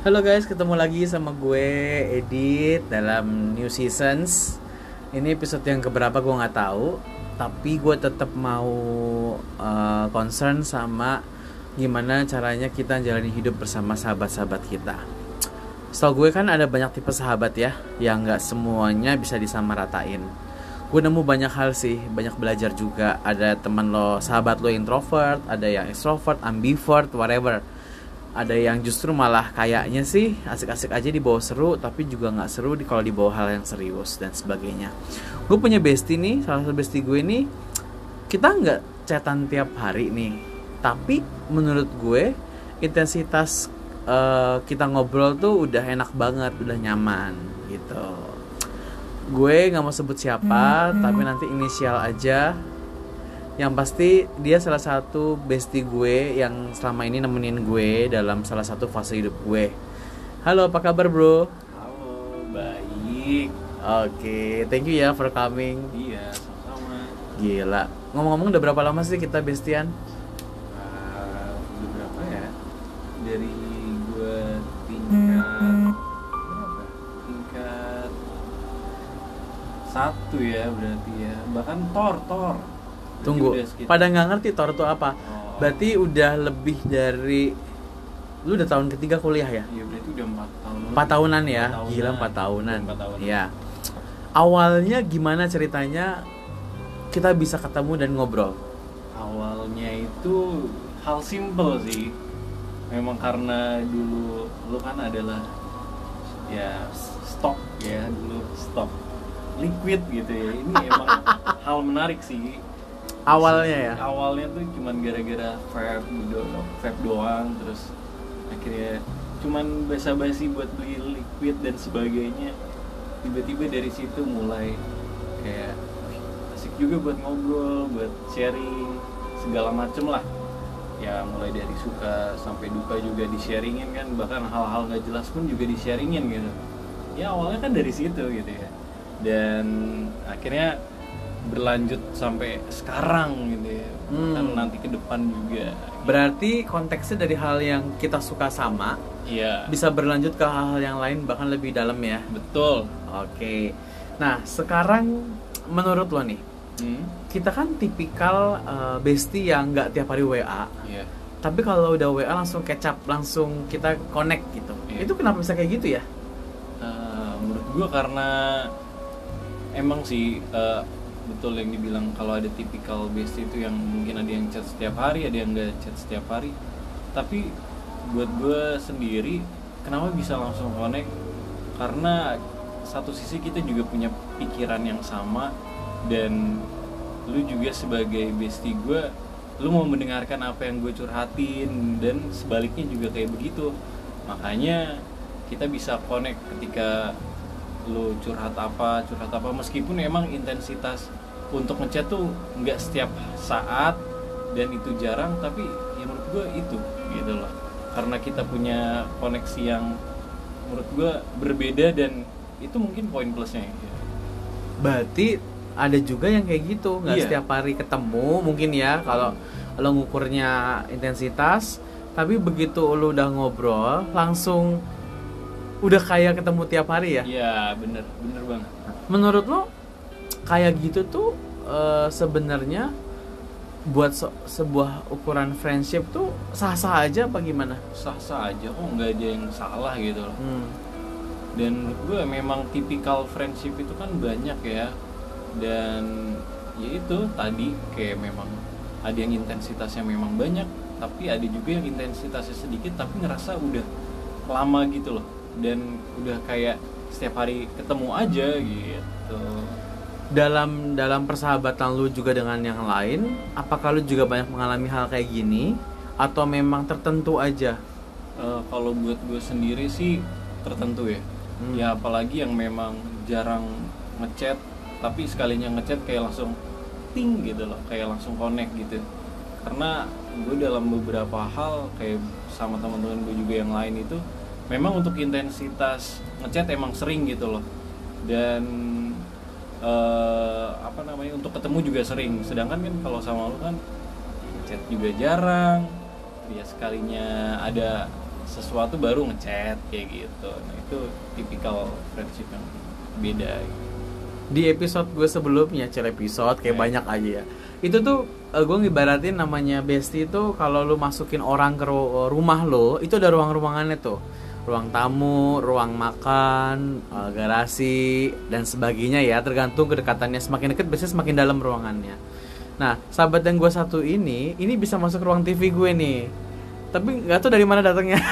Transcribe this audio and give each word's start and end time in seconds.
Halo 0.00 0.24
guys, 0.24 0.48
ketemu 0.48 0.80
lagi 0.80 1.04
sama 1.04 1.28
gue 1.36 1.60
Edit 2.24 2.88
dalam 2.88 3.52
New 3.52 3.68
Seasons. 3.68 4.56
Ini 5.12 5.36
episode 5.36 5.60
yang 5.68 5.84
keberapa 5.84 6.24
gue 6.24 6.40
nggak 6.40 6.56
tahu, 6.56 6.96
tapi 7.36 7.76
gue 7.76 8.00
tetap 8.00 8.32
mau 8.32 8.72
uh, 9.60 10.06
concern 10.08 10.64
sama 10.64 11.20
gimana 11.76 12.24
caranya 12.24 12.72
kita 12.72 12.96
jalani 13.04 13.28
hidup 13.28 13.60
bersama 13.60 13.92
sahabat-sahabat 13.92 14.72
kita. 14.72 14.96
Setahu 15.92 16.24
gue 16.24 16.28
kan 16.32 16.48
ada 16.48 16.64
banyak 16.64 16.96
tipe 16.96 17.12
sahabat 17.12 17.52
ya, 17.60 17.76
yang 18.00 18.24
nggak 18.24 18.40
semuanya 18.40 19.20
bisa 19.20 19.36
disamaratain. 19.36 20.24
Gue 20.88 21.00
nemu 21.04 21.20
banyak 21.20 21.52
hal 21.52 21.76
sih, 21.76 22.00
banyak 22.00 22.40
belajar 22.40 22.72
juga. 22.72 23.20
Ada 23.20 23.52
teman 23.60 23.92
lo, 23.92 24.16
sahabat 24.16 24.64
lo 24.64 24.72
introvert, 24.72 25.44
ada 25.44 25.68
yang 25.68 25.92
extrovert, 25.92 26.40
ambivert, 26.40 27.12
whatever 27.12 27.60
ada 28.30 28.54
yang 28.54 28.78
justru 28.78 29.10
malah 29.10 29.50
kayaknya 29.50 30.06
sih 30.06 30.38
asik-asik 30.46 30.94
aja 30.94 31.10
dibawa 31.10 31.42
seru 31.42 31.74
tapi 31.74 32.06
juga 32.06 32.30
nggak 32.30 32.50
seru 32.50 32.78
di 32.78 32.86
kalau 32.86 33.02
dibawa 33.02 33.34
hal 33.34 33.58
yang 33.58 33.66
serius 33.66 34.22
dan 34.22 34.30
sebagainya. 34.30 34.94
Gue 35.50 35.58
punya 35.58 35.82
bestie 35.82 36.14
nih 36.14 36.46
salah 36.46 36.62
satu 36.62 36.74
bestie 36.74 37.02
gue 37.02 37.18
nih 37.18 37.42
kita 38.30 38.48
nggak 38.54 38.80
chatan 39.10 39.50
tiap 39.50 39.74
hari 39.74 40.14
nih. 40.14 40.38
Tapi 40.78 41.20
menurut 41.50 41.90
gue 41.98 42.30
intensitas 42.78 43.66
uh, 44.06 44.62
kita 44.62 44.86
ngobrol 44.86 45.34
tuh 45.34 45.66
udah 45.66 45.82
enak 45.82 46.14
banget 46.14 46.54
udah 46.62 46.78
nyaman 46.78 47.34
gitu. 47.66 48.06
Gue 49.34 49.74
nggak 49.74 49.82
mau 49.82 49.90
sebut 49.90 50.14
siapa 50.14 50.94
tapi 51.02 51.20
nanti 51.26 51.50
inisial 51.50 51.98
aja 51.98 52.54
yang 53.60 53.76
pasti 53.76 54.24
dia 54.40 54.56
salah 54.56 54.80
satu 54.80 55.36
bestie 55.36 55.84
gue 55.84 56.40
yang 56.40 56.72
selama 56.72 57.04
ini 57.04 57.20
nemenin 57.20 57.60
gue 57.60 58.08
dalam 58.08 58.40
salah 58.40 58.64
satu 58.64 58.88
fase 58.88 59.20
hidup 59.20 59.36
gue 59.44 59.68
halo 60.40 60.72
apa 60.72 60.80
kabar 60.80 61.12
bro 61.12 61.44
Halo, 61.76 62.40
baik. 62.56 63.52
oke 63.76 64.40
thank 64.72 64.88
you 64.88 64.96
ya 64.96 65.12
for 65.12 65.28
coming 65.28 65.76
Iya, 65.92 66.32
sama-sama. 66.32 67.04
gila 67.36 67.82
ngomong-ngomong 68.16 68.48
udah 68.48 68.62
berapa 68.64 68.80
lama 68.80 69.04
sih 69.04 69.20
kita 69.20 69.44
bestian 69.44 69.92
Uh, 70.72 71.52
udah 71.84 71.88
berapa 71.92 72.20
ya? 72.32 72.46
Dari 73.28 73.52
gue 74.08 74.38
tingkat 74.88 75.44
berapa? 75.44 76.84
Tingkat 77.28 78.10
satu 79.86 80.36
ya 80.40 80.64
berarti 80.72 81.12
ya. 81.20 81.36
Bahkan 81.52 81.78
tor 81.92 82.14
tor. 82.24 82.56
Tunggu. 83.20 83.56
Pada 83.84 84.04
nggak 84.08 84.26
ngerti 84.34 84.48
tor 84.56 84.72
itu 84.72 84.84
apa? 84.84 85.12
Oh. 85.14 85.38
berarti 85.60 85.92
udah 85.92 86.40
lebih 86.40 86.80
dari 86.88 87.52
lu 88.48 88.56
udah 88.56 88.64
tahun 88.64 88.88
ketiga 88.96 89.20
kuliah 89.20 89.44
ya? 89.44 89.64
Iya 89.68 89.84
berarti 89.84 90.08
udah 90.16 90.26
empat 90.32 90.50
tahun. 90.64 90.78
empat 90.96 91.06
tahunan 91.12 91.44
ya? 91.44 91.66
Empat 91.68 91.88
gila 91.92 92.10
empat 92.16 92.32
tahunan. 92.32 92.80
Empat 92.80 92.98
tahunan. 92.98 93.20
ya 93.20 93.42
awalnya 94.32 94.98
gimana 95.02 95.50
ceritanya 95.50 96.22
kita 97.10 97.34
bisa 97.36 97.60
ketemu 97.60 97.92
dan 98.00 98.10
ngobrol? 98.16 98.56
Awalnya 99.18 100.06
itu 100.06 100.64
hal 101.04 101.20
simple 101.20 101.82
sih. 101.84 102.14
Memang 102.88 103.20
karena 103.20 103.84
dulu 103.84 104.48
lu 104.70 104.78
kan 104.80 104.96
adalah 104.98 105.44
ya 106.48 106.88
stok 107.26 107.58
ya 107.84 108.08
dulu 108.08 108.40
stok. 108.56 108.90
Liquid 109.60 110.00
gitu 110.08 110.32
ya. 110.32 110.50
Ini 110.56 110.74
emang 110.88 111.08
hal 111.68 111.78
menarik 111.84 112.24
sih 112.24 112.56
awalnya 113.26 113.78
ya? 113.90 113.94
Awalnya 114.00 114.46
tuh 114.52 114.64
cuman 114.76 114.94
gara-gara 115.04 115.50
vape 115.72 116.08
do- 116.30 116.50
vape 116.80 117.00
doang 117.04 117.46
terus 117.64 117.90
akhirnya 118.50 119.00
cuman 119.40 119.88
basa-basi 119.88 120.52
buat 120.52 120.68
beli 120.76 121.20
liquid 121.20 121.56
dan 121.64 121.74
sebagainya. 121.76 122.52
Tiba-tiba 123.24 123.68
dari 123.68 123.90
situ 123.92 124.20
mulai 124.24 124.76
kayak 125.44 125.72
"Wih, 126.08 126.20
asik 126.56 126.72
juga 126.76 126.96
buat 127.00 127.16
ngobrol 127.20 127.88
buat 127.92 128.12
sharing 128.32 128.96
segala 129.40 129.72
macem 129.72 130.08
lah. 130.08 130.24
Ya 131.00 131.24
mulai 131.24 131.48
dari 131.48 131.72
suka 131.80 132.36
sampai 132.36 132.68
duka 132.68 133.00
juga 133.00 133.24
di 133.24 133.40
sharingin 133.40 133.96
kan 133.96 134.12
bahkan 134.20 134.44
hal-hal 134.44 134.84
nggak 134.88 135.00
jelas 135.08 135.26
pun 135.32 135.48
juga 135.48 135.64
di 135.64 135.76
sharingin 135.76 136.28
gitu. 136.28 136.50
Ya 137.16 137.32
awalnya 137.32 137.64
kan 137.64 137.72
dari 137.72 137.92
situ 137.92 138.20
gitu 138.20 138.50
ya. 138.52 138.68
Dan 139.20 139.64
akhirnya 140.28 140.76
berlanjut 141.48 142.00
sampai 142.12 142.60
sekarang 142.68 143.56
gitu 143.56 143.70
ya 143.80 143.88
Hmm. 144.10 144.34
kan 144.34 144.46
nanti 144.58 144.76
ke 144.82 144.90
depan 144.90 145.22
juga 145.22 145.70
Berarti 146.02 146.66
konteksnya 146.66 147.22
dari 147.22 147.38
hal 147.38 147.62
yang 147.62 147.94
kita 148.02 148.18
suka 148.18 148.50
sama 148.50 148.98
iya 149.22 149.70
bisa 149.70 149.86
berlanjut 149.86 150.34
ke 150.34 150.42
hal-hal 150.42 150.82
yang 150.82 150.98
lain 150.98 151.22
bahkan 151.22 151.46
lebih 151.46 151.70
dalam 151.70 151.94
ya. 152.02 152.18
betul 152.34 152.90
Oke. 153.10 153.70
Nah, 154.18 154.42
sekarang 154.42 155.30
menurut 155.70 156.10
lo 156.10 156.22
nih, 156.26 156.38
hmm? 156.82 157.30
kita 157.30 157.54
kan 157.54 157.78
tipikal 157.78 158.58
uh, 158.62 158.98
bestie 158.98 159.46
yang 159.50 159.70
nggak 159.70 159.94
tiap 159.94 160.10
hari 160.10 160.22
WA, 160.26 160.66
iya 160.90 161.06
tapi 161.40 161.64
kalau 161.64 161.96
udah 161.96 162.08
WA 162.12 162.28
langsung 162.36 162.60
kecap, 162.60 163.00
langsung 163.08 163.64
kita 163.72 163.96
connect 164.12 164.44
gitu. 164.52 164.76
Iya. 164.92 165.08
Itu 165.08 165.16
kenapa 165.16 165.40
bisa 165.40 165.56
kayak 165.56 165.70
gitu 165.80 165.96
ya? 165.96 166.02
Eh, 166.84 167.32
menurut 167.40 167.66
gua 167.72 167.88
karena 167.88 168.28
emang 169.72 170.04
sih 170.04 170.36
eh, 170.38 170.80
betul 171.30 171.54
yang 171.54 171.70
dibilang 171.70 172.10
kalau 172.18 172.36
ada 172.36 172.50
tipikal 172.58 173.06
bestie 173.06 173.46
itu 173.46 173.62
yang 173.62 173.72
mungkin 173.72 174.18
ada 174.18 174.30
yang 174.30 174.50
chat 174.50 174.66
setiap 174.66 174.98
hari 174.98 175.30
ada 175.30 175.36
yang 175.38 175.54
nggak 175.54 175.70
chat 175.78 175.94
setiap 175.94 176.26
hari. 176.26 176.50
Tapi 177.14 177.46
buat 178.10 178.30
gue 178.42 178.62
sendiri 178.82 179.38
kenapa 179.86 180.10
bisa 180.10 180.34
langsung 180.34 180.74
connect? 180.74 181.08
Karena 181.78 182.34
satu 182.82 183.14
sisi 183.14 183.38
kita 183.38 183.62
juga 183.62 183.86
punya 183.86 184.10
pikiran 184.42 184.82
yang 184.82 185.00
sama 185.00 185.54
dan 186.10 186.58
lu 187.30 187.46
juga 187.46 187.70
sebagai 187.70 188.34
bestie 188.34 188.74
gue 188.74 189.06
lu 189.60 189.68
mau 189.68 189.84
mendengarkan 189.84 190.40
apa 190.40 190.66
yang 190.66 190.80
gue 190.80 190.90
curhatin 190.96 192.00
dan 192.00 192.32
sebaliknya 192.32 192.88
juga 192.88 193.12
kayak 193.12 193.30
begitu. 193.36 193.76
Makanya 194.24 194.98
kita 195.52 195.68
bisa 195.68 196.00
connect 196.08 196.40
ketika 196.56 197.12
lu 197.88 198.12
curhat 198.20 198.52
apa 198.54 199.04
curhat 199.08 199.32
apa 199.32 199.48
meskipun 199.50 199.96
emang 199.98 200.28
intensitas 200.28 201.08
untuk 201.50 201.80
ngechat 201.80 202.06
tuh 202.06 202.30
nggak 202.60 202.78
setiap 202.78 203.10
saat 203.34 203.96
dan 204.52 204.68
itu 204.70 204.90
jarang 204.98 205.38
tapi 205.38 205.62
ya 205.96 206.04
menurut 206.04 206.26
gue 206.34 206.44
itu 206.58 206.76
gitu 207.16 207.32
loh 207.38 207.50
karena 207.90 208.16
kita 208.18 208.42
punya 208.46 208.78
koneksi 209.18 209.60
yang 209.62 209.84
menurut 210.70 210.88
gue 210.94 211.12
berbeda 211.42 211.86
dan 211.90 212.22
itu 212.60 212.76
mungkin 212.78 213.10
poin 213.10 213.26
plusnya 213.34 213.66
ya. 213.66 213.74
Berarti 214.78 215.40
ada 215.74 215.98
juga 215.98 216.28
yang 216.28 216.44
kayak 216.44 216.62
gitu, 216.78 217.00
nggak 217.02 217.16
Iya. 217.16 217.24
setiap 217.26 217.46
hari 217.50 217.72
ketemu 217.74 218.44
mungkin 218.44 218.70
ya 218.70 219.00
kalau 219.02 219.34
lo 219.74 219.88
ngukurnya 219.96 220.84
intensitas, 220.92 221.80
tapi 222.12 222.36
begitu 222.36 222.84
lo 222.94 223.10
udah 223.10 223.28
ngobrol 223.32 224.06
langsung 224.12 224.78
udah 225.80 226.00
kayak 226.00 226.36
ketemu 226.36 226.62
tiap 226.66 226.86
hari 226.86 227.10
ya. 227.14 227.24
Iya 227.24 227.54
bener 227.74 228.04
bener 228.20 228.42
banget 228.44 228.68
Menurut 229.06 229.44
lo 229.44 229.60
kayak 230.42 230.76
gitu 230.78 231.00
tuh 231.04 231.28
eh, 231.64 232.08
sebenarnya 232.08 232.92
buat 233.82 234.12
se- 234.12 234.28
sebuah 234.46 235.08
ukuran 235.08 235.56
friendship 235.56 236.04
tuh 236.10 236.28
sah-sah 236.52 237.00
aja 237.02 237.24
apa 237.24 237.40
gimana? 237.40 237.80
sah-sah 237.90 238.52
aja 238.52 238.68
kok 238.68 238.86
nggak 238.92 239.10
ada 239.10 239.26
yang 239.26 239.44
salah 239.48 239.96
gitu 239.96 240.20
loh 240.20 240.36
Hmm. 240.36 240.68
dan 241.56 241.72
menurut 241.80 242.00
gue 242.04 242.20
memang 242.22 242.60
tipikal 242.70 243.24
friendship 243.24 243.72
itu 243.74 243.96
kan 243.96 244.12
banyak 244.14 244.60
ya 244.60 244.92
dan 245.56 246.36
ya 246.76 246.90
itu 246.92 247.18
tadi 247.32 247.72
kayak 247.90 248.20
memang 248.20 248.46
ada 249.00 249.16
yang 249.16 249.32
intensitasnya 249.34 250.04
memang 250.04 250.36
banyak 250.36 250.68
tapi 251.00 251.26
ada 251.26 251.42
juga 251.42 251.70
yang 251.72 251.88
intensitasnya 251.88 252.52
sedikit 252.54 252.92
tapi 252.94 253.16
ngerasa 253.18 253.56
udah 253.56 253.86
lama 254.46 254.84
gitu 254.88 255.16
loh 255.16 255.24
dan 255.58 255.78
udah 256.22 256.38
kayak 256.46 256.78
setiap 257.10 257.42
hari 257.42 257.66
ketemu 257.74 258.08
aja 258.14 258.48
gitu 258.56 259.40
Dalam 260.30 260.94
dalam 260.94 261.26
persahabatan 261.26 261.98
lu 261.98 262.06
juga 262.06 262.30
dengan 262.30 262.62
yang 262.62 262.86
lain, 262.86 263.34
apakah 263.52 263.90
lu 263.90 264.00
juga 264.06 264.30
banyak 264.30 264.46
mengalami 264.46 264.86
hal 264.86 265.10
kayak 265.10 265.26
gini 265.26 265.74
atau 266.14 266.46
memang 266.46 266.86
tertentu 266.86 267.42
aja? 267.42 267.82
Eh, 268.38 268.60
kalau 268.70 268.94
buat 268.94 269.18
gue 269.26 269.40
sendiri 269.42 269.90
sih 269.90 270.22
tertentu 270.62 271.10
ya 271.10 271.20
Hmm. 271.60 271.76
ya 271.76 271.92
apalagi 271.92 272.40
yang 272.40 272.56
memang 272.56 272.96
jarang 273.28 273.68
ngechat 274.16 274.56
tapi 274.96 275.28
sekalinya 275.28 275.68
ngechat 275.76 276.00
kayak 276.08 276.24
langsung 276.24 276.56
ting 277.12 277.44
gitu 277.44 277.68
loh 277.68 277.76
kayak 277.84 278.08
langsung 278.08 278.32
connect 278.40 278.72
gitu 278.80 278.96
karena 279.60 280.08
gue 280.40 280.56
dalam 280.56 280.88
beberapa 280.88 281.44
hal 281.44 281.92
kayak 282.00 282.16
sama 282.48 282.80
teman-teman 282.80 283.28
gue 283.28 283.44
juga 283.44 283.54
yang 283.60 283.76
lain 283.76 283.92
itu 284.00 284.16
memang 284.70 285.02
untuk 285.02 285.18
intensitas 285.18 286.22
ngechat 286.40 286.70
emang 286.70 286.94
sering 286.94 287.26
gitu 287.26 287.58
loh. 287.58 287.64
Dan 288.24 288.62
eh, 289.82 290.68
apa 290.78 291.00
namanya 291.02 291.36
untuk 291.36 291.52
ketemu 291.52 291.78
juga 291.82 292.00
sering. 292.06 292.40
Sedangkan 292.46 292.78
kan 292.80 292.94
kalau 293.02 293.18
sama 293.18 293.50
lu 293.50 293.58
kan 293.58 293.74
chat 294.64 294.80
juga 294.86 295.10
jarang. 295.18 295.90
Ya 296.50 296.62
sekalinya 296.66 297.58
ada 297.62 298.06
sesuatu 298.46 298.98
baru 298.98 299.26
ngechat 299.30 299.78
kayak 299.90 300.06
gitu. 300.10 300.50
Nah 300.50 300.74
itu 300.76 300.98
tipikal 301.34 301.90
friendship 302.14 302.46
yang 302.50 302.64
beda 303.20 303.52
gitu. 303.60 303.78
di 304.50 304.66
episode 304.66 305.06
gue 305.14 305.30
sebelumnya 305.30 305.86
cel 305.86 306.10
episode 306.10 306.58
kayak 306.58 306.74
Ya. 306.74 306.80
banyak 306.82 307.04
aja 307.06 307.30
ya. 307.38 307.44
Itu 307.78 308.02
tuh 308.02 308.26
eh, 308.50 308.64
gue 308.66 308.76
ngibaratin 308.82 309.38
namanya 309.38 309.78
bestie 309.78 310.26
itu 310.26 310.58
kalau 310.58 310.82
lu 310.82 310.98
masukin 310.98 311.38
orang 311.38 311.78
ke 311.78 311.86
ru- 311.86 312.26
rumah 312.26 312.66
lo 312.66 312.98
itu 312.98 313.14
ada 313.14 313.30
ruang-ruangannya 313.30 313.94
tuh 314.02 314.18
ruang 314.68 314.92
tamu 314.92 315.64
ruang 315.64 315.96
makan 315.96 317.00
eh, 317.08 317.28
garasi 317.32 318.30
dan 318.52 318.68
sebagainya 318.68 319.24
ya. 319.24 319.40
Tergantung 319.40 319.88
kedekatannya. 319.88 320.40
Semakin 320.40 320.76
dekat 320.76 320.86
biasanya 320.88 321.12
semakin 321.16 321.34
dalam 321.36 321.58
ruangannya. 321.60 322.16
Nah 322.80 322.96
sahabat 323.12 323.44
yang 323.44 323.60
gue 323.60 323.70
satu 323.72 324.00
ini 324.00 324.56
ini 324.56 324.72
bisa 324.76 324.96
masuk 324.96 325.24
ruang 325.24 325.44
TV 325.44 325.72
gue 325.72 325.90
nih. 325.92 326.18
Tapi 326.90 327.28
nggak 327.28 327.38
tahu 327.40 327.50
dari 327.52 327.66
mana 327.68 327.84
datangnya. 327.84 328.20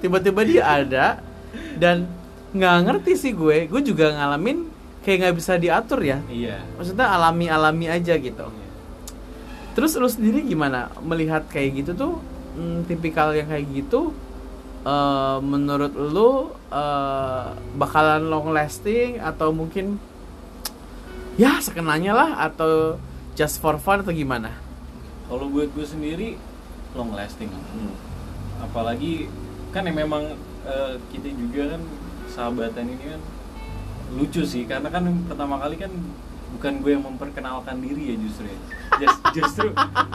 Tiba-tiba 0.00 0.40
dia 0.42 0.62
ada 0.66 1.06
dan 1.78 2.06
nggak 2.50 2.76
ngerti 2.86 3.12
sih 3.14 3.32
gue. 3.34 3.70
Gue 3.70 3.82
juga 3.82 4.14
ngalamin 4.14 4.66
kayak 5.06 5.16
nggak 5.26 5.36
bisa 5.38 5.52
diatur 5.56 6.02
ya. 6.02 6.18
Iya. 6.28 6.60
Maksudnya 6.78 7.06
alami 7.08 7.46
alami 7.46 7.86
aja 7.88 8.14
gitu. 8.18 8.46
Iya. 8.46 8.68
terus 9.70 9.94
lu 9.94 10.10
sendiri 10.10 10.42
gimana 10.42 10.90
melihat 10.98 11.46
kayak 11.46 11.78
gitu 11.78 11.94
tuh 11.94 12.12
hmm, 12.56 12.86
tipikal 12.86 13.34
yang 13.34 13.48
kayak 13.50 13.66
gitu 13.70 14.14
eh, 14.86 15.38
menurut 15.42 15.92
lu 15.94 16.50
eh, 16.72 17.46
bakalan 17.76 18.26
long 18.26 18.50
lasting 18.50 19.20
atau 19.20 19.52
mungkin 19.54 20.00
ya 21.38 21.56
sekenanya 21.62 22.12
lah 22.12 22.30
atau 22.50 22.98
just 23.38 23.62
for 23.62 23.78
fun 23.80 24.02
atau 24.02 24.12
gimana? 24.12 24.52
Kalau 25.30 25.46
buat 25.48 25.70
gue 25.72 25.86
sendiri 25.86 26.28
long 26.98 27.14
lasting. 27.14 27.48
Apalagi 28.60 29.30
kan 29.70 29.86
yang 29.86 30.04
memang 30.06 30.34
eh, 30.66 30.94
kita 31.14 31.28
juga 31.32 31.76
kan 31.76 31.82
sahabatan 32.30 32.84
ini 32.90 33.04
kan 33.16 33.22
lucu 34.18 34.42
sih. 34.42 34.66
Karena 34.66 34.90
kan 34.90 35.06
pertama 35.30 35.56
kali 35.62 35.78
kan 35.78 35.92
bukan 36.58 36.82
gue 36.82 36.90
yang 36.98 37.04
memperkenalkan 37.06 37.78
diri 37.78 38.14
ya 38.14 38.16
justru 38.18 38.50
ya 38.50 38.58
Just- 39.00 39.24
justru 39.32 39.68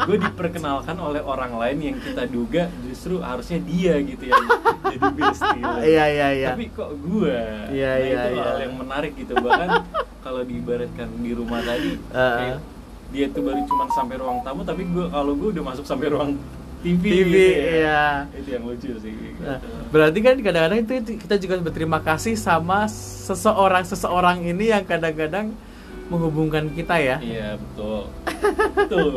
gue 0.06 0.18
diperkenalkan 0.20 0.94
oleh 0.96 1.20
orang 1.20 1.56
lain 1.56 1.78
yang 1.84 1.98
kita 1.98 2.24
duga 2.26 2.70
justru 2.84 3.18
harusnya 3.18 3.58
dia 3.60 3.98
gitu 3.98 4.24
yang 4.24 4.46
jadi 4.86 5.08
bestie 5.12 5.60
lah. 5.60 5.82
iya 5.82 6.06
iya 6.08 6.28
iya 6.32 6.50
tapi 6.52 6.70
kok 6.70 6.94
gue 6.96 7.34
Iya, 7.68 7.92
nah 7.92 7.98
iya, 7.98 8.22
itu 8.22 8.30
iya. 8.32 8.44
hal 8.46 8.58
yang 8.62 8.76
menarik 8.78 9.12
gitu 9.16 9.34
bahkan 9.36 9.70
kalau 10.20 10.42
diibaratkan 10.42 11.08
di 11.18 11.32
rumah 11.32 11.60
tadi 11.60 11.98
Uh. 12.10 12.38
kayak 12.38 12.60
dia 13.08 13.26
tuh 13.30 13.42
baru 13.42 13.62
cuman 13.64 13.88
sampai 13.90 14.16
ruang 14.16 14.40
tamu 14.42 14.62
tapi 14.62 14.84
gue 14.84 15.06
kalau 15.08 15.34
gue 15.34 15.50
udah 15.52 15.64
masuk 15.66 15.86
sampai 15.86 16.10
ruang 16.10 16.38
TV, 16.82 17.02
TV 17.02 17.26
gitu 17.26 17.34
ya. 17.34 17.66
iya 17.66 18.04
itu 18.36 18.50
yang 18.52 18.64
lucu 18.64 18.92
sih 18.96 19.10
gitu. 19.10 19.42
Nah, 19.42 19.58
berarti 19.90 20.20
kan 20.20 20.36
kadang-kadang 20.38 20.80
itu 20.80 20.94
itu 20.96 21.12
kita 21.18 21.36
juga 21.40 21.56
berterima 21.60 21.98
kasih 21.98 22.36
sama 22.36 22.86
seseorang 22.86 23.82
seseorang 23.82 24.38
ini 24.44 24.70
yang 24.70 24.84
kadang-kadang 24.84 25.50
menghubungkan 26.10 26.70
kita 26.74 26.96
ya. 27.02 27.18
iya 27.22 27.58
betul 27.58 28.10
betul 28.78 29.14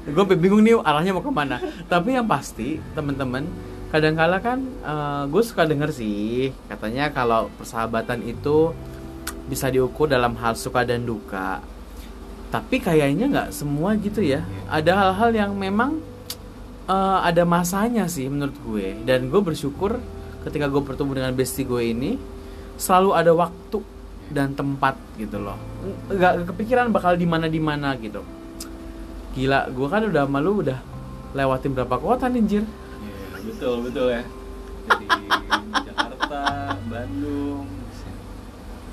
Gue 0.00 0.24
bingung 0.32 0.64
nih 0.64 0.80
arahnya 0.80 1.12
mau 1.12 1.20
ke 1.20 1.28
mana. 1.28 1.60
Tapi 1.86 2.16
yang 2.16 2.24
pasti 2.24 2.80
teman-teman 2.96 3.44
kadang-kala 3.92 4.40
kan 4.40 4.58
gue 5.28 5.42
suka 5.44 5.66
denger 5.66 5.90
sih 5.92 6.54
katanya 6.70 7.10
kalau 7.10 7.50
persahabatan 7.58 8.22
itu 8.22 8.70
bisa 9.50 9.66
diukur 9.66 10.06
dalam 10.06 10.38
hal 10.40 10.56
suka 10.56 10.88
dan 10.88 11.04
duka. 11.04 11.60
Tapi 12.48 12.80
kayaknya 12.80 13.28
nggak 13.28 13.48
semua 13.52 13.94
gitu 13.98 14.24
ya. 14.24 14.40
Ada 14.72 14.96
hal-hal 14.96 15.30
yang 15.36 15.52
memang 15.54 16.00
eh, 16.88 17.18
ada 17.20 17.44
masanya 17.44 18.08
sih 18.08 18.26
menurut 18.26 18.56
gue. 18.64 18.96
Dan 19.04 19.28
gue 19.28 19.40
bersyukur 19.42 20.00
ketika 20.48 20.66
gue 20.66 20.80
bertemu 20.80 21.10
dengan 21.12 21.32
bestie 21.36 21.68
gue 21.68 21.82
ini 21.92 22.16
selalu 22.80 23.10
ada 23.12 23.32
waktu 23.36 23.84
dan 24.30 24.54
tempat 24.54 24.94
gitu 25.18 25.42
loh. 25.42 25.58
Nggak 26.08 26.54
kepikiran 26.54 26.94
bakal 26.94 27.18
di 27.18 27.26
mana 27.26 27.50
di 27.50 27.60
mana 27.60 27.98
gitu. 27.98 28.22
Gila, 29.34 29.70
gue 29.70 29.88
kan 29.90 30.02
udah 30.06 30.24
malu 30.26 30.62
udah 30.62 30.78
lewatin 31.34 31.74
berapa 31.74 31.98
kota 31.98 32.26
nih 32.26 32.42
Jir. 32.46 32.64
Iya, 32.66 33.46
betul 33.46 33.74
betul 33.86 34.06
ya 34.10 34.22
dari 34.90 35.06
Jakarta 35.86 36.40
Bandung 36.90 37.66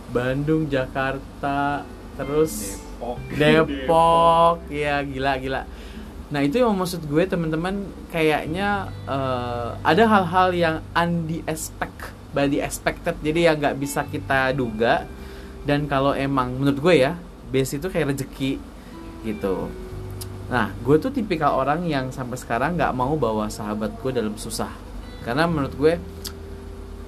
Bandung, 0.08 0.64
Jakarta, 0.72 1.84
terus 2.16 2.80
Depok 2.98 3.18
Depok, 3.36 4.56
ya 4.72 5.04
gila 5.04 5.34
gila. 5.38 5.62
Nah 6.28 6.42
itu 6.44 6.60
yang 6.60 6.76
maksud 6.76 7.04
gue 7.08 7.24
teman-teman 7.28 7.88
kayaknya 8.10 8.88
eh, 9.04 9.70
ada 9.84 10.04
hal-hal 10.08 10.50
yang 10.56 10.76
by 12.32 12.48
the 12.48 12.64
expected, 12.64 13.20
jadi 13.20 13.52
yang 13.52 13.56
nggak 13.60 13.78
bisa 13.78 14.08
kita 14.08 14.56
duga. 14.56 15.06
Dan 15.68 15.92
kalau 15.92 16.16
emang 16.16 16.56
menurut 16.56 16.80
gue 16.80 16.96
ya, 17.04 17.20
base 17.52 17.76
itu 17.76 17.92
kayak 17.92 18.16
rezeki 18.16 18.56
gitu. 19.28 19.68
Nah 20.48 20.72
gue 20.80 20.96
tuh 20.96 21.12
tipikal 21.12 21.60
orang 21.60 21.84
yang 21.84 22.08
sampai 22.08 22.40
sekarang 22.40 22.80
nggak 22.80 22.96
mau 22.96 23.20
bawa 23.20 23.52
sahabat 23.52 23.92
gue 24.00 24.16
dalam 24.16 24.32
susah, 24.40 24.72
karena 25.28 25.44
menurut 25.44 25.76
gue 25.76 26.00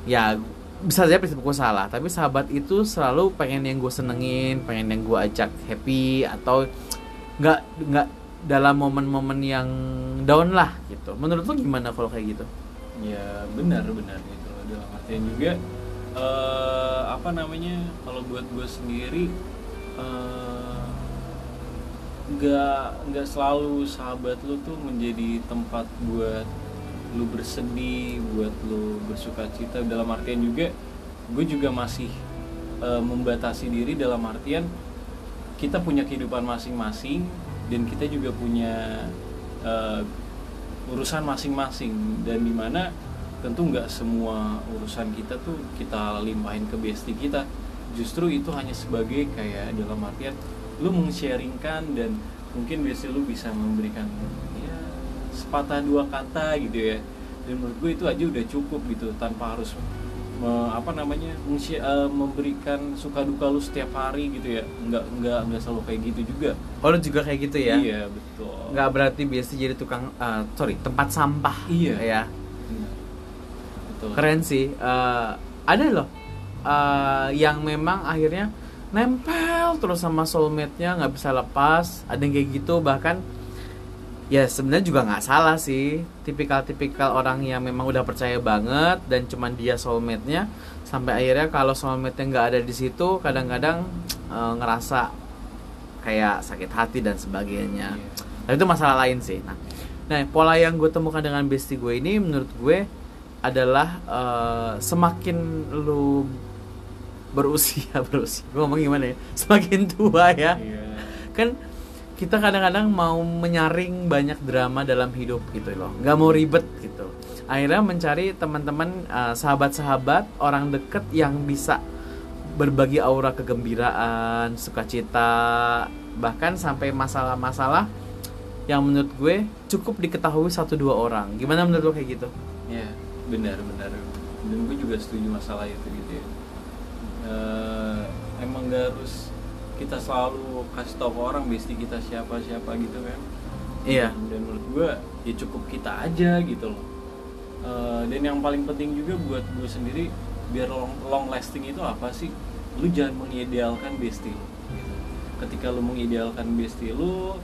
ya 0.04 0.36
bisa 0.84 1.08
saja 1.08 1.16
prinsip 1.24 1.40
gue 1.40 1.56
salah. 1.56 1.88
Tapi 1.88 2.12
sahabat 2.12 2.52
itu 2.52 2.84
selalu 2.84 3.32
pengen 3.40 3.64
yang 3.64 3.80
gue 3.80 3.88
senengin 3.88 4.60
pengen 4.68 4.92
yang 4.92 5.02
gue 5.08 5.20
ajak 5.24 5.48
happy 5.72 6.28
atau 6.28 6.68
nggak 7.40 7.60
nggak 7.80 8.08
dalam 8.44 8.76
momen-momen 8.76 9.40
yang 9.40 9.68
down 10.28 10.52
lah 10.52 10.76
gitu. 10.92 11.16
Menurut 11.16 11.48
lu 11.48 11.56
gimana 11.64 11.96
kalau 11.96 12.12
kayak 12.12 12.36
gitu? 12.36 12.46
Ya 13.08 13.48
benar 13.56 13.88
benar 13.88 14.20
gitu. 14.20 14.50
Dalam 14.68 14.88
artian 15.00 15.24
juga 15.32 15.52
eh 16.20 17.02
apa 17.08 17.32
namanya 17.32 17.80
kalau 18.04 18.20
buat 18.28 18.44
gue 18.52 18.68
sendiri 18.68 19.26
eh, 19.96 20.84
nggak 22.30 23.10
nggak 23.10 23.26
selalu 23.26 23.88
sahabat 23.88 24.38
lu 24.46 24.60
tuh 24.62 24.78
menjadi 24.78 25.42
tempat 25.50 25.88
buat 26.06 26.46
lu 27.18 27.26
bersedih 27.26 28.22
buat 28.36 28.54
lu 28.70 29.02
bersuka 29.10 29.50
cita. 29.58 29.82
Dalam 29.82 30.06
artian 30.14 30.44
juga 30.44 30.70
gue 31.32 31.46
juga 31.48 31.72
masih 31.72 32.12
eh, 32.84 33.02
membatasi 33.02 33.72
diri 33.72 33.96
dalam 33.96 34.22
artian 34.28 34.68
kita 35.60 35.82
punya 35.84 36.08
kehidupan 36.08 36.46
masing-masing 36.46 37.28
dan 37.72 37.84
kita 37.88 38.06
juga 38.12 38.30
punya 38.36 39.08
eh, 39.66 40.02
urusan 40.92 41.26
masing-masing. 41.26 42.28
Dan 42.28 42.46
di 42.46 42.54
mana 42.54 42.94
tentu 43.40 43.64
nggak 43.66 43.88
semua 43.88 44.60
urusan 44.70 45.12
kita 45.14 45.40
tuh 45.42 45.56
kita 45.76 46.20
limpahin 46.20 46.68
ke 46.68 46.76
bestie 46.76 47.14
kita. 47.14 47.44
Justru 47.96 48.30
itu 48.30 48.52
hanya 48.52 48.72
sebagai 48.72 49.26
kayak 49.34 49.74
dalam 49.74 50.00
artian 50.04 50.36
lu 50.80 50.92
meng-sharingkan 50.92 51.84
dan 51.94 52.16
mungkin 52.52 52.82
bestie 52.82 53.08
lu 53.08 53.24
bisa 53.24 53.52
memberikan 53.52 54.08
ya 54.58 54.78
sepatah 55.32 55.82
dua 55.82 56.06
kata 56.06 56.56
gitu 56.60 56.96
ya. 56.96 56.98
Dan 57.44 57.58
menurut 57.58 57.78
gue 57.80 57.92
itu 57.94 58.06
aja 58.06 58.24
udah 58.24 58.44
cukup 58.46 58.82
gitu 58.88 59.10
tanpa 59.18 59.58
harus 59.58 59.74
me- 60.40 60.72
apa 60.72 60.94
namanya 60.94 61.34
eh, 61.34 62.08
memberikan 62.08 62.94
suka 62.94 63.26
duka 63.26 63.50
lu 63.50 63.60
setiap 63.60 63.90
hari 63.92 64.30
gitu 64.32 64.56
ya. 64.56 64.64
Nggak 64.86 65.04
nggak 65.20 65.40
nggak 65.50 65.62
selalu 65.62 65.82
kayak 65.84 66.00
gitu 66.14 66.22
juga. 66.30 66.50
Oh 66.80 66.90
lu 66.90 67.00
juga 67.00 67.20
kayak 67.24 67.40
gitu 67.50 67.58
ya? 67.58 67.76
Iya 67.76 68.02
betul. 68.08 68.56
Nggak 68.72 68.90
berarti 68.94 69.22
biasa 69.26 69.52
jadi 69.56 69.74
tukang 69.74 70.14
eh, 70.14 70.42
sorry 70.54 70.76
tempat 70.80 71.08
sampah 71.10 71.58
Iya. 71.68 71.96
ya. 72.00 72.22
Betul. 74.00 74.16
Keren 74.16 74.40
sih. 74.40 74.72
Eh, 74.72 75.30
ada 75.68 75.86
loh. 75.92 76.08
Eh, 76.64 77.28
yang 77.36 77.60
memang 77.60 78.08
akhirnya 78.08 78.48
nempel 78.96 79.78
terus 79.78 80.02
sama 80.02 80.24
soulmate-nya 80.24 80.96
nggak 80.96 81.12
bisa 81.12 81.36
lepas. 81.36 82.08
Ada 82.08 82.24
yang 82.24 82.32
kayak 82.32 82.48
gitu. 82.56 82.80
Bahkan 82.80 83.20
ya 84.32 84.48
sebenarnya 84.48 84.86
juga 84.88 85.04
nggak 85.04 85.24
salah 85.28 85.60
sih. 85.60 86.02
Tipikal-tipikal 86.24 87.20
orang 87.20 87.44
yang 87.44 87.60
memang 87.60 87.92
udah 87.92 88.08
percaya 88.08 88.40
banget 88.40 89.04
dan 89.12 89.28
cuman 89.28 89.52
dia 89.60 89.76
soulmate-nya 89.76 90.48
sampai 90.88 91.22
akhirnya 91.22 91.52
kalau 91.52 91.76
soulmate-nya 91.76 92.26
nggak 92.32 92.46
ada 92.56 92.60
di 92.64 92.74
situ 92.74 93.20
kadang-kadang 93.20 93.84
eh, 94.32 94.54
ngerasa 94.56 95.12
kayak 96.00 96.42
sakit 96.48 96.72
hati 96.72 97.00
dan 97.04 97.20
sebagainya. 97.20 97.94
Iya. 97.94 98.28
tapi 98.48 98.56
itu 98.58 98.66
masalah 98.66 98.96
lain 99.06 99.20
sih. 99.22 99.44
Nah 99.46 99.54
nah 100.10 100.26
pola 100.26 100.58
yang 100.58 100.74
gue 100.82 100.90
temukan 100.90 101.22
dengan 101.22 101.46
bestie 101.46 101.78
gue 101.78 102.02
ini 102.02 102.18
menurut 102.18 102.50
gue 102.58 102.90
adalah 103.40 103.88
eh, 104.04 104.74
semakin 104.84 105.38
lu 105.72 106.28
berusia 107.30 108.02
berusia 108.10 108.44
gue 108.52 108.60
ngomong 108.60 108.80
gimana 108.80 109.14
ya? 109.14 109.16
Semakin 109.38 109.80
tua 109.88 110.34
ya. 110.36 110.58
Iya. 110.60 110.84
kan 111.30 111.56
kita 112.20 112.36
kadang-kadang 112.36 112.92
mau 112.92 113.24
menyaring 113.24 114.12
banyak 114.12 114.44
drama 114.44 114.84
dalam 114.84 115.08
hidup 115.16 115.40
gitu 115.56 115.72
loh. 115.80 115.96
Nggak 116.04 116.16
mau 116.20 116.36
ribet 116.36 116.66
gitu. 116.84 117.08
Akhirnya 117.48 117.80
mencari 117.80 118.36
teman-teman 118.36 119.08
eh, 119.08 119.34
sahabat-sahabat 119.38 120.28
orang 120.44 120.74
deket 120.76 121.06
yang 121.16 121.48
bisa 121.48 121.80
berbagi 122.60 123.00
aura 123.00 123.32
kegembiraan 123.32 124.60
sukacita 124.60 125.32
bahkan 126.20 126.60
sampai 126.60 126.92
masalah-masalah 126.92 127.88
yang 128.68 128.84
menurut 128.84 129.08
gue 129.16 129.36
cukup 129.72 129.96
diketahui 129.96 130.52
satu 130.52 130.76
dua 130.76 131.00
orang. 131.00 131.40
Gimana 131.40 131.64
menurut 131.64 131.84
lo 131.88 131.92
kayak 131.96 132.20
gitu? 132.20 132.28
Ya 132.68 132.90
benar 133.30 133.58
benar 133.62 133.92
dan 134.50 134.58
gue 134.66 134.76
juga 134.80 134.96
setuju 134.96 135.28
masalah 135.28 135.68
itu 135.68 135.88
gitu 135.92 136.12
ya. 136.16 136.26
Eh, 137.28 138.02
emang 138.40 138.72
gak 138.72 138.96
harus 138.96 139.28
kita 139.76 140.00
selalu 140.00 140.64
kasih 140.76 140.96
tahu 141.00 141.12
ke 141.16 141.22
orang 141.22 141.44
besti 141.48 141.74
kita 141.76 142.00
siapa 142.00 142.40
siapa 142.40 142.72
gitu 142.80 143.00
kan. 143.04 143.20
Iya. 143.84 144.16
Dan 144.16 144.40
menurut 144.48 144.66
gue 144.72 144.90
ya 145.28 145.34
cukup 145.36 145.68
kita 145.68 145.92
aja 146.08 146.40
gitu 146.40 146.72
loh. 146.72 146.84
Eh, 147.68 148.04
dan 148.08 148.22
yang 148.24 148.40
paling 148.40 148.64
penting 148.64 148.96
juga 148.96 149.20
buat 149.20 149.44
gue 149.60 149.68
sendiri 149.68 150.08
biar 150.56 150.72
long, 150.72 150.96
long 151.06 151.26
lasting 151.28 151.68
itu 151.68 151.84
apa 151.84 152.10
sih? 152.16 152.32
Lu 152.80 152.88
jangan 152.88 153.28
mengidealkan 153.28 154.00
bestie 154.00 154.32
gitu. 154.32 154.94
ketika 155.44 155.68
lu 155.72 155.84
mengidealkan 155.84 156.48
bestie 156.56 156.96
lu 156.96 157.36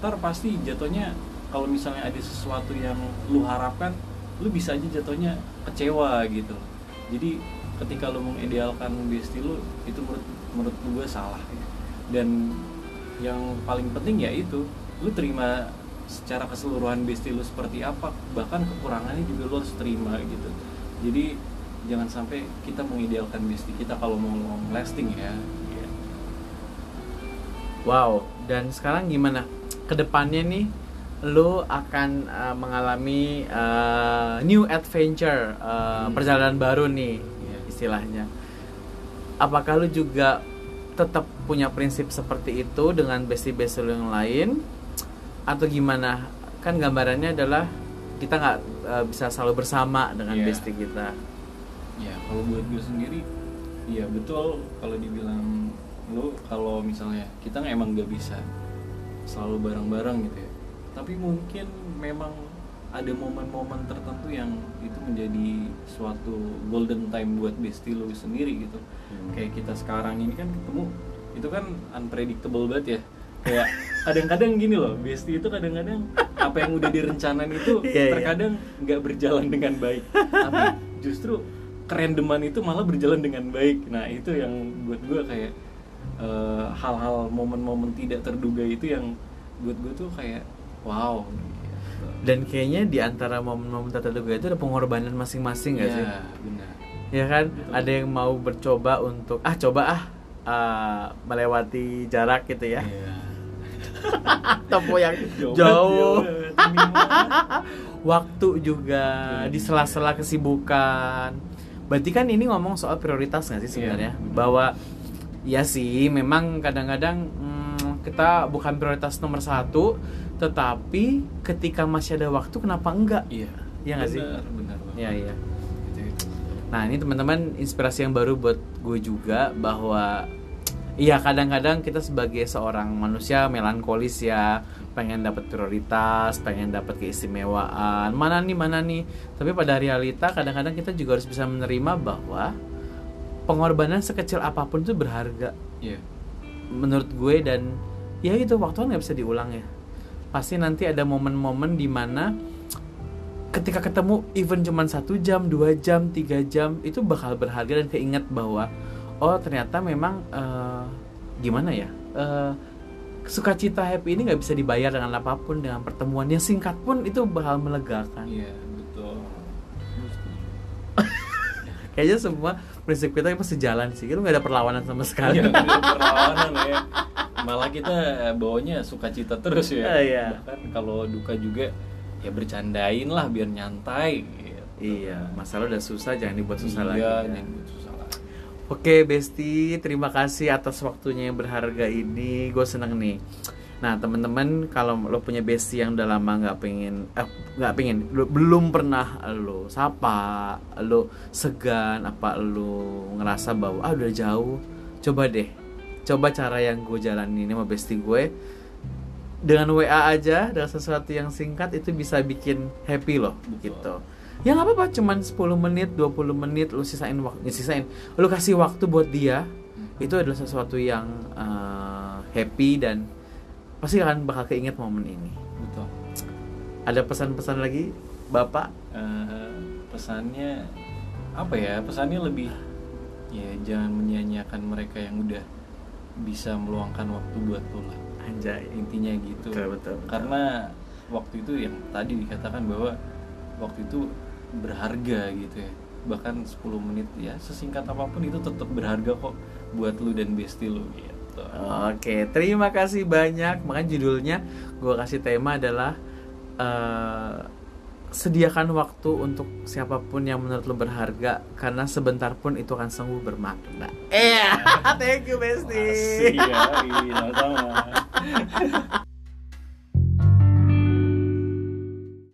ntar 0.00 0.20
pasti 0.20 0.60
jatuhnya 0.60 1.16
kalau 1.48 1.64
misalnya 1.64 2.04
ada 2.04 2.20
sesuatu 2.20 2.76
yang 2.76 2.96
lu 3.32 3.44
harapkan 3.48 3.96
lu 4.42 4.48
bisa 4.50 4.74
aja 4.74 4.86
jatuhnya 4.90 5.38
kecewa 5.68 6.26
gitu. 6.26 6.56
Jadi 7.14 7.38
ketika 7.78 8.10
lu 8.10 8.22
mengidealkan 8.22 8.90
bestie 9.10 9.42
lu 9.42 9.58
itu 9.86 9.98
menurut 10.02 10.24
menurut 10.54 10.76
gue 10.78 11.06
salah 11.10 11.42
ya. 11.42 11.64
dan 12.14 12.54
yang 13.18 13.58
paling 13.66 13.90
penting 13.90 14.22
ya 14.22 14.30
itu 14.30 14.66
lu 15.02 15.10
terima 15.10 15.70
secara 16.06 16.46
keseluruhan 16.46 17.02
bestie 17.02 17.34
lu 17.34 17.42
seperti 17.42 17.82
apa 17.82 18.14
bahkan 18.36 18.62
kekurangannya 18.62 19.26
juga 19.26 19.42
lu 19.50 19.54
harus 19.58 19.74
terima 19.74 20.18
gitu. 20.22 20.50
Jadi 21.04 21.34
jangan 21.90 22.08
sampai 22.08 22.46
kita 22.64 22.80
mengidealkan 22.86 23.44
bestie 23.50 23.74
kita 23.76 23.98
kalau 23.98 24.16
mau 24.16 24.32
long 24.32 24.70
lasting 24.70 25.10
ya. 25.18 25.34
Wow 27.84 28.24
dan 28.48 28.72
sekarang 28.72 29.12
gimana? 29.12 29.44
Ke 29.84 29.92
depannya 29.92 30.40
nih 30.40 30.64
lo 31.24 31.64
akan 31.64 32.10
uh, 32.28 32.54
mengalami 32.54 33.48
uh, 33.48 34.44
new 34.44 34.68
adventure 34.68 35.56
uh, 35.56 36.04
Hmm. 36.04 36.12
perjalanan 36.12 36.56
baru 36.56 36.84
nih 36.86 37.16
Iya. 37.18 37.58
istilahnya 37.66 38.24
apakah 39.36 39.80
lu 39.80 39.88
juga 39.88 40.44
tetap 40.94 41.26
punya 41.44 41.66
prinsip 41.68 42.08
seperti 42.08 42.62
itu 42.62 42.84
dengan 42.92 43.24
bestie-bestie 43.24 43.82
lu 43.82 43.90
yang 43.90 44.08
lain 44.08 44.48
atau 45.42 45.64
gimana 45.64 46.28
kan 46.60 46.76
gambarannya 46.76 47.32
adalah 47.32 47.66
kita 48.16 48.34
nggak 48.36 48.58
uh, 48.86 49.04
bisa 49.04 49.26
selalu 49.26 49.60
bersama 49.60 50.12
dengan 50.12 50.38
Iya. 50.38 50.44
bestie 50.44 50.72
kita 50.72 51.10
ya 51.98 52.14
kalau 52.22 52.42
buat 52.44 52.64
gue 52.64 52.82
sendiri 52.82 53.20
iya 53.86 54.04
betul 54.06 54.60
kalau 54.78 54.96
dibilang 54.96 55.72
lu 56.10 56.36
kalau 56.44 56.78
misalnya 56.78 57.24
kita 57.40 57.58
nggak 57.58 57.72
emang 57.72 57.96
gak 57.96 58.08
bisa 58.08 58.36
selalu 59.24 59.56
bareng-bareng 59.62 60.28
gitu 60.28 60.38
ya 60.38 60.50
tapi 60.94 61.18
mungkin 61.18 61.66
memang 61.98 62.32
ada 62.94 63.10
momen-momen 63.10 63.90
tertentu 63.90 64.30
yang 64.30 64.54
itu 64.78 64.94
menjadi 65.02 65.66
suatu 65.90 66.62
golden 66.70 67.10
time 67.10 67.42
buat 67.42 67.58
bestie 67.58 67.90
lu 67.90 68.06
sendiri 68.14 68.70
gitu. 68.70 68.78
Kayak 69.34 69.58
kita 69.58 69.74
sekarang 69.74 70.22
ini 70.22 70.38
kan 70.38 70.46
ketemu 70.46 70.86
itu 71.34 71.48
kan 71.50 71.64
unpredictable 71.90 72.70
banget 72.70 72.86
ya. 72.86 73.00
Kayak 73.44 73.66
kadang-kadang 74.06 74.56
gini 74.62 74.78
loh 74.78 74.94
bestie 74.94 75.42
itu 75.42 75.50
kadang-kadang 75.50 76.06
apa 76.38 76.56
yang 76.62 76.78
udah 76.78 76.90
direncanain 76.94 77.50
itu 77.50 77.82
Iya, 77.84 77.90
iya. 77.90 78.12
terkadang 78.14 78.52
nggak 78.86 79.00
berjalan 79.02 79.46
dengan 79.50 79.74
baik. 79.82 80.02
Tapi 80.14 80.62
justru 81.02 81.42
kerendeman 81.90 82.46
itu 82.46 82.62
malah 82.62 82.86
berjalan 82.86 83.18
dengan 83.18 83.50
baik. 83.50 83.90
Nah 83.90 84.06
itu 84.06 84.38
yang 84.38 84.54
buat 84.86 85.02
gue 85.02 85.20
kayak 85.26 85.52
eh, 86.22 86.66
hal-hal 86.78 87.26
momen-momen 87.26 87.90
tidak 87.98 88.22
terduga 88.22 88.62
itu 88.62 88.94
yang 88.94 89.18
buat 89.66 89.74
gue 89.82 89.92
tuh 89.98 90.08
kayak 90.14 90.46
wow. 90.84 91.24
Dan 92.24 92.48
kayaknya 92.48 92.88
di 92.88 92.98
antara 93.04 93.44
momen-momen 93.44 93.92
tertentu 93.92 94.24
itu 94.24 94.48
ada 94.48 94.56
pengorbanan 94.56 95.12
masing-masing 95.12 95.76
gak 95.76 95.88
ya, 95.88 95.92
sih? 95.92 96.04
benar. 96.40 96.68
Ya 97.12 97.24
kan? 97.28 97.44
Betul. 97.52 97.72
ada 97.76 97.90
yang 97.92 98.08
mau 98.08 98.32
bercoba 98.40 98.92
untuk 99.04 99.38
ah 99.44 99.54
coba 99.54 99.80
ah 99.84 100.02
uh, 100.48 101.04
melewati 101.28 102.08
jarak 102.08 102.48
gitu 102.48 102.64
ya. 102.74 102.82
Iya. 102.82 103.12
tempo 104.72 104.96
yang 104.96 105.14
Jauh 105.58 106.24
ya, 106.24 106.48
waktu 108.10 108.48
juga 108.60 109.04
Iya. 109.44 109.52
di 109.52 109.58
sela-sela 109.60 110.16
kesibukan. 110.16 111.36
Berarti 111.84 112.10
kan 112.12 112.24
ini 112.32 112.48
ngomong 112.48 112.80
soal 112.80 112.96
prioritas 112.96 113.52
nggak 113.52 113.60
sih 113.68 113.80
sebenarnya? 113.80 114.16
Iya, 114.16 114.20
benar. 114.20 114.32
bahwa 114.32 114.64
ya 115.44 115.60
sih 115.60 116.08
memang 116.08 116.64
kadang-kadang 116.64 117.28
hmm, 117.28 118.00
kita 118.04 118.48
bukan 118.48 118.80
prioritas 118.80 119.20
nomor 119.20 119.44
satu 119.44 120.00
tetapi 120.38 121.04
ketika 121.46 121.86
masih 121.86 122.18
ada 122.18 122.28
waktu 122.30 122.56
kenapa 122.58 122.90
enggak 122.90 123.24
iya 123.30 123.50
Iya 123.84 124.00
nggak 124.00 124.10
sih? 124.16 124.20
benar 124.24 124.44
benar. 124.56 124.76
Iya, 124.96 125.10
iya. 125.12 125.34
Gitu, 125.92 126.00
gitu. 126.08 126.24
Nah 126.72 126.88
ini 126.88 126.96
teman-teman 126.96 127.52
inspirasi 127.60 128.08
yang 128.08 128.16
baru 128.16 128.32
buat 128.32 128.56
gue 128.80 128.96
juga 128.96 129.52
bahwa 129.52 130.24
iya 130.96 131.20
kadang-kadang 131.20 131.84
kita 131.84 132.00
sebagai 132.00 132.48
seorang 132.48 132.88
manusia 132.96 133.44
melankolis 133.52 134.24
ya 134.24 134.64
pengen 134.96 135.20
dapat 135.20 135.52
prioritas, 135.52 136.40
pengen 136.40 136.72
dapat 136.72 136.96
keistimewaan, 136.96 138.16
mana 138.16 138.40
nih 138.40 138.56
mana 138.56 138.80
nih. 138.80 139.04
Tapi 139.36 139.52
pada 139.52 139.76
realita 139.76 140.32
kadang-kadang 140.32 140.72
kita 140.72 140.96
juga 140.96 141.20
harus 141.20 141.28
bisa 141.28 141.44
menerima 141.44 141.92
bahwa 142.00 142.56
pengorbanan 143.44 144.00
sekecil 144.00 144.40
apa 144.40 144.64
pun 144.64 144.80
itu 144.80 144.96
berharga 144.96 145.52
iya 145.84 146.00
menurut 146.72 147.12
gue 147.12 147.44
dan 147.44 147.76
ya 148.24 148.32
itu 148.34 148.56
waktu 148.56 148.80
kan 148.80 148.86
nggak 148.88 149.02
bisa 149.04 149.12
diulang 149.12 149.52
ya 149.52 149.64
pasti 150.34 150.58
nanti 150.58 150.90
ada 150.90 151.06
momen-momen 151.06 151.78
di 151.78 151.86
mana 151.86 152.34
ketika 153.54 153.78
ketemu 153.78 154.26
even 154.34 154.66
cuman 154.66 154.90
satu 154.90 155.14
jam 155.22 155.46
dua 155.46 155.78
jam 155.78 156.10
tiga 156.10 156.42
jam 156.42 156.82
itu 156.82 156.98
bakal 156.98 157.38
berharga 157.38 157.78
dan 157.78 157.86
keinget 157.86 158.26
bahwa 158.26 158.66
oh 159.22 159.38
ternyata 159.38 159.78
memang 159.78 160.26
eh, 160.34 160.84
gimana 161.38 161.70
ya 161.70 161.86
eh, 162.18 162.50
sukacita 163.30 163.86
happy 163.86 164.18
ini 164.18 164.26
nggak 164.26 164.42
bisa 164.42 164.58
dibayar 164.58 164.90
dengan 164.90 165.14
apa 165.16 165.38
pun 165.38 165.64
dengan 165.64 165.80
pertemuan. 165.80 166.28
Yang 166.28 166.52
singkat 166.52 166.76
pun 166.84 167.08
itu 167.08 167.24
bakal 167.24 167.56
melegakan. 167.56 168.28
Iya 168.28 168.73
kayaknya 171.94 172.18
semua 172.18 172.58
prinsip 172.82 173.14
kita 173.14 173.32
pasti 173.38 173.56
sejalan 173.56 173.94
sih 173.94 174.10
itu 174.10 174.18
nggak 174.18 174.36
ada 174.36 174.44
perlawanan 174.44 174.82
sama 174.82 175.06
sekali 175.06 175.38
Iya, 175.40 175.48
ada 175.48 175.94
perlawanan 175.94 176.52
ya. 176.58 176.76
Malah 177.44 177.70
kita 177.70 177.96
bawanya 178.34 178.76
sukacita 178.82 179.38
terus 179.38 179.70
ya. 179.70 179.84
Ah, 179.86 180.00
iya. 180.00 180.26
Bahkan 180.42 180.74
kalau 180.74 181.06
duka 181.06 181.36
juga 181.38 181.70
ya 182.24 182.30
bercandain 182.32 183.08
lah 183.08 183.28
biar 183.28 183.48
nyantai. 183.48 184.24
gitu. 184.24 184.62
iya 184.82 185.30
masalah 185.38 185.70
udah 185.70 185.78
susah 185.78 186.18
jangan 186.18 186.34
dibuat 186.34 186.58
susah 186.58 186.82
iya, 186.82 186.90
lagi 186.90 187.00
ya. 187.00 187.14
jangan 187.30 187.46
buat 187.52 187.68
susah 187.68 187.92
lagi. 187.94 188.18
Oke 188.64 188.96
Besti, 189.04 189.76
terima 189.78 190.08
kasih 190.08 190.48
atas 190.50 190.80
waktunya 190.80 191.28
yang 191.30 191.36
berharga 191.36 191.86
ini. 191.86 192.48
Gue 192.50 192.64
seneng 192.64 192.96
nih. 192.96 193.20
Nah 193.82 193.98
teman-teman 193.98 194.70
kalau 194.70 194.96
lo 195.08 195.18
punya 195.20 195.42
Besti 195.44 195.82
yang 195.82 195.98
udah 195.98 196.06
lama 196.06 196.32
nggak 196.40 196.56
pengen, 196.62 197.10
eh 197.12 197.26
nggak 197.58 197.74
pengen, 197.74 198.08
lo- 198.14 198.30
belum 198.30 198.70
pernah 198.70 199.18
lo 199.34 199.66
sapa, 199.68 200.56
lo 200.80 201.10
segan, 201.28 202.06
apa 202.06 202.38
lo 202.38 203.12
ngerasa 203.18 203.52
bahwa 203.52 203.84
ah 203.84 203.92
udah 203.92 204.10
jauh, 204.14 204.56
coba 205.04 205.28
deh, 205.28 205.48
coba 206.02 206.32
cara 206.32 206.62
yang 206.62 206.80
gue 206.86 206.98
jalanin 206.98 207.44
ini 207.44 207.52
sama 207.52 207.66
Besti 207.68 207.94
gue. 207.98 208.22
Dengan 209.44 209.76
WA 209.76 210.08
aja 210.08 210.48
dengan 210.48 210.72
sesuatu 210.72 211.12
yang 211.12 211.28
singkat 211.28 211.76
itu 211.76 211.92
bisa 211.92 212.16
bikin 212.24 212.72
happy 212.88 213.20
loh 213.20 213.36
Betul. 213.44 213.60
gitu. 213.60 213.94
Ya 214.40 214.56
nggak 214.56 214.72
apa-apa 214.72 214.84
cuman 214.88 215.20
10 215.20 215.36
menit 215.60 215.88
20 215.92 216.32
menit 216.32 216.72
lu 216.72 216.80
sisain 216.80 217.12
waktu 217.20 217.52
sisain. 217.52 217.84
Lu 218.16 218.24
kasih 218.32 218.56
waktu 218.56 218.88
buat 218.88 219.12
dia 219.12 219.44
itu 220.00 220.16
adalah 220.16 220.32
sesuatu 220.32 220.80
yang 220.80 221.04
eh, 221.36 222.16
happy 222.32 222.80
dan 222.80 223.04
pasti 223.84 224.00
akan 224.00 224.24
bakal 224.24 224.48
keinget 224.48 224.80
momen 224.80 225.04
ini 225.04 225.30
Betul. 225.60 225.86
ada 226.88 227.00
pesan-pesan 227.04 227.60
lagi 227.60 227.92
bapak 228.32 228.72
Eh, 228.94 229.54
pesannya 229.90 230.62
apa 231.34 231.54
ya? 231.58 231.82
Pesannya 231.82 232.22
lebih 232.22 232.46
ya 233.34 233.50
jangan 233.66 233.90
menyia-nyiakan 233.90 234.62
mereka 234.62 235.02
yang 235.02 235.26
udah 235.26 235.42
bisa 236.22 236.54
meluangkan 236.54 237.10
waktu 237.10 237.36
buat 237.42 237.64
lo 237.74 237.82
lah. 237.90 237.98
anjay 238.30 238.70
Intinya 238.70 239.10
gitu. 239.18 239.50
Betul, 239.50 239.74
betul, 239.74 239.98
betul. 239.98 240.06
Karena 240.06 240.70
waktu 241.10 241.34
itu 241.42 241.52
yang 241.66 241.74
tadi 241.90 242.22
dikatakan 242.22 242.62
bahwa 242.70 242.94
waktu 243.58 243.82
itu 243.82 244.06
berharga 244.62 245.34
gitu 245.34 245.58
ya 245.66 245.72
bahkan 246.04 246.44
10 246.44 246.60
menit 246.78 247.08
ya 247.16 247.34
sesingkat 247.40 247.82
apa 247.88 248.04
pun 248.06 248.20
itu 248.22 248.36
tetap 248.36 248.68
berharga 248.70 249.16
kok 249.16 249.34
buat 249.72 249.96
lu 249.98 250.12
dan 250.12 250.36
bestie 250.36 250.68
lu 250.68 250.84
gitu 250.92 251.13
Oke, 251.90 252.28
terima 252.30 252.70
kasih 252.70 253.02
banyak. 253.08 253.64
Makanya 253.66 253.88
judulnya 253.88 254.36
gue 254.78 254.94
kasih 254.94 255.20
tema 255.20 255.56
adalah 255.56 255.98
eh, 256.58 257.38
sediakan 258.14 258.70
waktu 258.78 259.10
untuk 259.10 259.66
siapa 259.66 259.98
pun 259.98 260.22
yang 260.22 260.38
menurut 260.38 260.64
lo 260.70 260.78
berharga 260.78 261.42
karena 261.58 261.82
sebentar 261.90 262.38
pun 262.38 262.54
itu 262.54 262.70
akan 262.78 262.86
sungguh 262.86 263.20
bermakna. 263.26 263.90
Eh, 264.14 264.54
thank 265.02 265.26
you 265.26 265.36
Besti. 265.36 265.74
Asik 265.74 266.38
ya, 266.38 266.62
sama 267.34 269.02